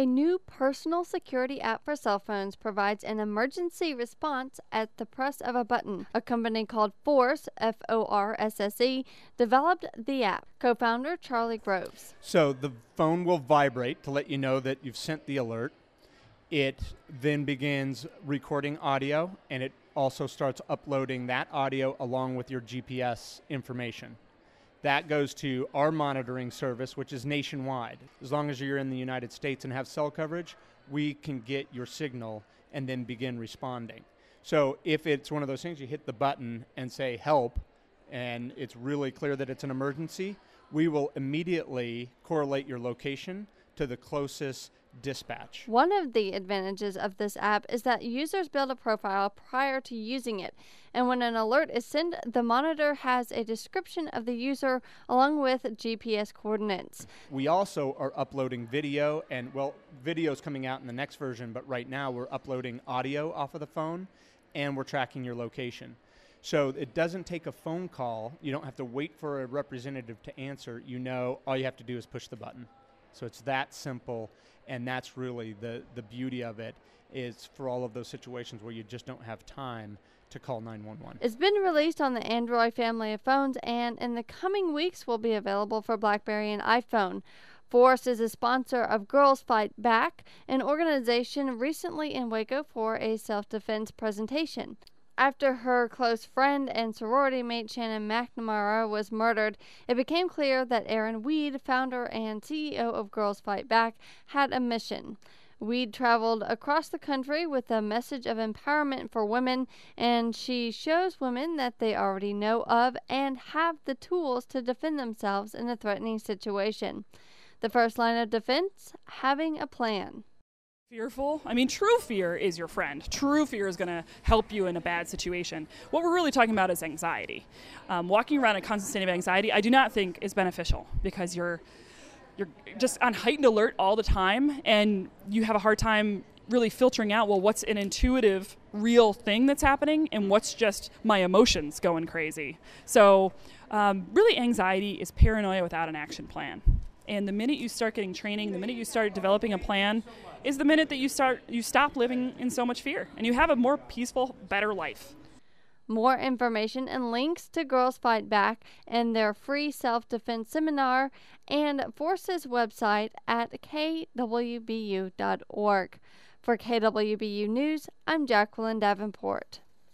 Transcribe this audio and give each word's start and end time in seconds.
A 0.00 0.06
new 0.06 0.40
personal 0.46 1.04
security 1.04 1.60
app 1.60 1.84
for 1.84 1.94
cell 1.94 2.18
phones 2.18 2.56
provides 2.56 3.04
an 3.04 3.20
emergency 3.20 3.92
response 3.92 4.58
at 4.72 4.96
the 4.96 5.04
press 5.04 5.42
of 5.42 5.54
a 5.54 5.62
button. 5.62 6.06
A 6.14 6.22
company 6.22 6.64
called 6.64 6.94
Forsse, 7.04 7.50
F 7.58 7.74
O 7.86 8.06
R 8.06 8.34
S 8.38 8.60
S 8.60 8.80
E, 8.80 9.04
developed 9.36 9.84
the 9.98 10.24
app. 10.24 10.46
Co 10.58 10.74
founder 10.74 11.18
Charlie 11.18 11.58
Groves. 11.58 12.14
So 12.22 12.54
the 12.54 12.72
phone 12.96 13.26
will 13.26 13.40
vibrate 13.40 14.02
to 14.04 14.10
let 14.10 14.30
you 14.30 14.38
know 14.38 14.58
that 14.60 14.78
you've 14.82 14.96
sent 14.96 15.26
the 15.26 15.36
alert. 15.36 15.74
It 16.50 16.80
then 17.20 17.44
begins 17.44 18.06
recording 18.24 18.78
audio 18.78 19.36
and 19.50 19.62
it 19.62 19.72
also 19.94 20.26
starts 20.26 20.62
uploading 20.70 21.26
that 21.26 21.46
audio 21.52 21.94
along 22.00 22.36
with 22.36 22.50
your 22.50 22.62
GPS 22.62 23.42
information. 23.50 24.16
That 24.82 25.08
goes 25.08 25.34
to 25.34 25.68
our 25.74 25.92
monitoring 25.92 26.50
service, 26.50 26.96
which 26.96 27.12
is 27.12 27.26
nationwide. 27.26 27.98
As 28.22 28.32
long 28.32 28.48
as 28.48 28.60
you're 28.60 28.78
in 28.78 28.88
the 28.88 28.96
United 28.96 29.30
States 29.30 29.64
and 29.64 29.72
have 29.72 29.86
cell 29.86 30.10
coverage, 30.10 30.56
we 30.90 31.14
can 31.14 31.40
get 31.40 31.68
your 31.72 31.86
signal 31.86 32.42
and 32.72 32.88
then 32.88 33.04
begin 33.04 33.38
responding. 33.38 34.04
So 34.42 34.78
if 34.84 35.06
it's 35.06 35.30
one 35.30 35.42
of 35.42 35.48
those 35.48 35.62
things, 35.62 35.80
you 35.80 35.86
hit 35.86 36.06
the 36.06 36.14
button 36.14 36.64
and 36.78 36.90
say 36.90 37.18
help, 37.18 37.60
and 38.10 38.54
it's 38.56 38.74
really 38.74 39.10
clear 39.10 39.36
that 39.36 39.50
it's 39.50 39.64
an 39.64 39.70
emergency, 39.70 40.36
we 40.72 40.88
will 40.88 41.12
immediately 41.14 42.10
correlate 42.24 42.66
your 42.66 42.78
location 42.78 43.46
to 43.76 43.86
the 43.86 43.96
closest 43.96 44.72
dispatch. 45.02 45.64
One 45.66 45.92
of 45.92 46.12
the 46.12 46.32
advantages 46.32 46.96
of 46.96 47.16
this 47.16 47.36
app 47.38 47.66
is 47.68 47.82
that 47.82 48.02
users 48.02 48.48
build 48.48 48.70
a 48.70 48.76
profile 48.76 49.30
prior 49.30 49.80
to 49.82 49.94
using 49.94 50.40
it, 50.40 50.54
and 50.92 51.08
when 51.08 51.22
an 51.22 51.36
alert 51.36 51.70
is 51.72 51.84
sent, 51.84 52.16
the 52.30 52.42
monitor 52.42 52.94
has 52.94 53.30
a 53.30 53.44
description 53.44 54.08
of 54.08 54.26
the 54.26 54.34
user 54.34 54.82
along 55.08 55.40
with 55.40 55.62
GPS 55.62 56.34
coordinates. 56.34 57.06
We 57.30 57.46
also 57.46 57.96
are 57.98 58.12
uploading 58.16 58.66
video, 58.66 59.22
and 59.30 59.52
well, 59.54 59.74
video 60.04 60.32
is 60.32 60.40
coming 60.40 60.66
out 60.66 60.80
in 60.80 60.86
the 60.86 60.92
next 60.92 61.16
version, 61.16 61.52
but 61.52 61.66
right 61.68 61.88
now 61.88 62.10
we're 62.10 62.28
uploading 62.30 62.80
audio 62.86 63.32
off 63.32 63.54
of 63.54 63.60
the 63.60 63.66
phone 63.66 64.08
and 64.54 64.76
we're 64.76 64.84
tracking 64.84 65.24
your 65.24 65.34
location. 65.34 65.94
So 66.42 66.70
it 66.70 66.94
doesn't 66.94 67.26
take 67.26 67.46
a 67.46 67.52
phone 67.52 67.88
call. 67.88 68.32
You 68.40 68.50
don't 68.50 68.64
have 68.64 68.76
to 68.76 68.84
wait 68.84 69.14
for 69.14 69.42
a 69.42 69.46
representative 69.46 70.22
to 70.22 70.40
answer. 70.40 70.82
You 70.86 70.98
know, 70.98 71.38
all 71.46 71.56
you 71.56 71.64
have 71.64 71.76
to 71.76 71.84
do 71.84 71.96
is 71.98 72.06
push 72.06 72.28
the 72.28 72.36
button. 72.36 72.66
So 73.12 73.26
it's 73.26 73.40
that 73.42 73.74
simple, 73.74 74.30
and 74.68 74.86
that's 74.86 75.16
really 75.16 75.54
the, 75.60 75.82
the 75.94 76.02
beauty 76.02 76.42
of 76.42 76.60
it 76.60 76.74
is 77.12 77.48
for 77.54 77.68
all 77.68 77.84
of 77.84 77.92
those 77.92 78.08
situations 78.08 78.62
where 78.62 78.72
you 78.72 78.82
just 78.82 79.06
don't 79.06 79.22
have 79.22 79.44
time 79.44 79.98
to 80.30 80.38
call 80.38 80.60
911. 80.60 81.18
It's 81.20 81.34
been 81.34 81.54
released 81.54 82.00
on 82.00 82.14
the 82.14 82.24
Android 82.24 82.74
family 82.74 83.12
of 83.12 83.20
phones 83.20 83.56
and 83.62 83.98
in 83.98 84.14
the 84.14 84.22
coming 84.22 84.72
weeks 84.72 85.06
will 85.06 85.18
be 85.18 85.32
available 85.32 85.82
for 85.82 85.96
BlackBerry 85.96 86.52
and 86.52 86.62
iPhone. 86.62 87.22
Forsse 87.68 88.06
is 88.06 88.20
a 88.20 88.28
sponsor 88.28 88.82
of 88.82 89.06
Girls 89.06 89.42
Fight 89.42 89.72
Back, 89.78 90.24
an 90.48 90.60
organization 90.60 91.58
recently 91.58 92.14
in 92.14 92.28
Waco 92.28 92.64
for 92.64 92.96
a 92.96 93.16
self 93.16 93.48
defense 93.48 93.90
presentation. 93.90 94.76
After 95.20 95.52
her 95.52 95.86
close 95.86 96.24
friend 96.24 96.70
and 96.70 96.96
sorority 96.96 97.42
mate 97.42 97.70
Shannon 97.70 98.08
McNamara 98.08 98.88
was 98.88 99.12
murdered, 99.12 99.58
it 99.86 99.94
became 99.94 100.30
clear 100.30 100.64
that 100.64 100.86
Erin 100.86 101.20
Weed, 101.22 101.60
founder 101.60 102.06
and 102.06 102.40
CEO 102.40 102.90
of 102.94 103.10
Girls 103.10 103.38
Fight 103.38 103.68
Back, 103.68 103.98
had 104.28 104.50
a 104.50 104.58
mission. 104.58 105.18
Weed 105.58 105.92
traveled 105.92 106.42
across 106.44 106.88
the 106.88 106.98
country 106.98 107.46
with 107.46 107.70
a 107.70 107.82
message 107.82 108.24
of 108.24 108.38
empowerment 108.38 109.10
for 109.10 109.26
women, 109.26 109.68
and 109.94 110.34
she 110.34 110.70
shows 110.70 111.20
women 111.20 111.56
that 111.56 111.80
they 111.80 111.94
already 111.94 112.32
know 112.32 112.62
of 112.62 112.96
and 113.06 113.36
have 113.36 113.76
the 113.84 113.96
tools 113.96 114.46
to 114.46 114.62
defend 114.62 114.98
themselves 114.98 115.54
in 115.54 115.68
a 115.68 115.76
threatening 115.76 116.18
situation. 116.18 117.04
The 117.60 117.68
first 117.68 117.98
line 117.98 118.16
of 118.16 118.30
defense 118.30 118.94
having 119.04 119.60
a 119.60 119.66
plan 119.66 120.24
fearful. 120.90 121.40
I 121.46 121.54
mean, 121.54 121.68
true 121.68 122.00
fear 122.00 122.34
is 122.34 122.58
your 122.58 122.66
friend. 122.66 123.08
True 123.12 123.46
fear 123.46 123.68
is 123.68 123.76
going 123.76 123.86
to 123.86 124.02
help 124.22 124.50
you 124.50 124.66
in 124.66 124.76
a 124.76 124.80
bad 124.80 125.08
situation. 125.08 125.68
What 125.92 126.02
we're 126.02 126.12
really 126.12 126.32
talking 126.32 126.50
about 126.50 126.68
is 126.68 126.82
anxiety. 126.82 127.46
Um, 127.88 128.08
walking 128.08 128.40
around 128.40 128.56
a 128.56 128.60
constant 128.60 128.90
state 128.90 129.04
of 129.04 129.08
anxiety, 129.08 129.52
I 129.52 129.60
do 129.60 129.70
not 129.70 129.92
think 129.92 130.18
is 130.20 130.34
beneficial 130.34 130.88
because 131.04 131.36
you're 131.36 131.60
you're 132.36 132.48
just 132.76 133.00
on 133.02 133.14
heightened 133.14 133.44
alert 133.44 133.76
all 133.78 133.94
the 133.94 134.02
time, 134.02 134.60
and 134.64 135.08
you 135.28 135.44
have 135.44 135.54
a 135.54 135.60
hard 135.60 135.78
time 135.78 136.24
really 136.48 136.70
filtering 136.70 137.12
out 137.12 137.28
well 137.28 137.40
what's 137.40 137.62
an 137.62 137.78
intuitive 137.78 138.56
real 138.72 139.12
thing 139.12 139.46
that's 139.46 139.62
happening 139.62 140.08
and 140.10 140.28
what's 140.28 140.52
just 140.54 140.90
my 141.04 141.18
emotions 141.18 141.78
going 141.78 142.04
crazy 142.06 142.58
so 142.84 143.32
um, 143.70 144.04
really 144.12 144.36
anxiety 144.36 144.94
is 144.94 145.12
paranoia 145.12 145.62
without 145.62 145.88
an 145.88 145.94
action 145.94 146.26
plan 146.26 146.60
and 147.10 147.26
the 147.26 147.32
minute 147.32 147.58
you 147.58 147.68
start 147.68 147.94
getting 147.94 148.14
training 148.14 148.52
the 148.52 148.58
minute 148.58 148.76
you 148.76 148.84
start 148.84 149.12
developing 149.12 149.52
a 149.52 149.58
plan 149.58 150.02
is 150.44 150.56
the 150.56 150.64
minute 150.64 150.88
that 150.88 150.96
you 150.96 151.08
start 151.08 151.42
you 151.48 151.60
stop 151.60 151.96
living 151.96 152.32
in 152.38 152.48
so 152.48 152.64
much 152.64 152.80
fear 152.80 153.08
and 153.16 153.26
you 153.26 153.34
have 153.34 153.50
a 153.50 153.56
more 153.56 153.76
peaceful 153.76 154.36
better 154.48 154.72
life 154.72 155.14
more 155.88 156.16
information 156.16 156.86
and 156.86 157.10
links 157.10 157.48
to 157.48 157.64
Girls 157.64 157.98
Fight 157.98 158.28
Back 158.28 158.62
and 158.86 159.16
their 159.16 159.34
free 159.34 159.72
self 159.72 160.08
defense 160.08 160.48
seminar 160.50 161.10
and 161.48 161.84
Forsse's 161.96 162.46
website 162.46 163.10
at 163.26 163.60
kwbu.org. 163.60 163.98
For 166.40 166.56
KWBU 166.56 167.48
News, 167.48 167.88
I'm 168.06 168.24
Jacqueline 168.24 168.78
Davenport. 168.78 169.60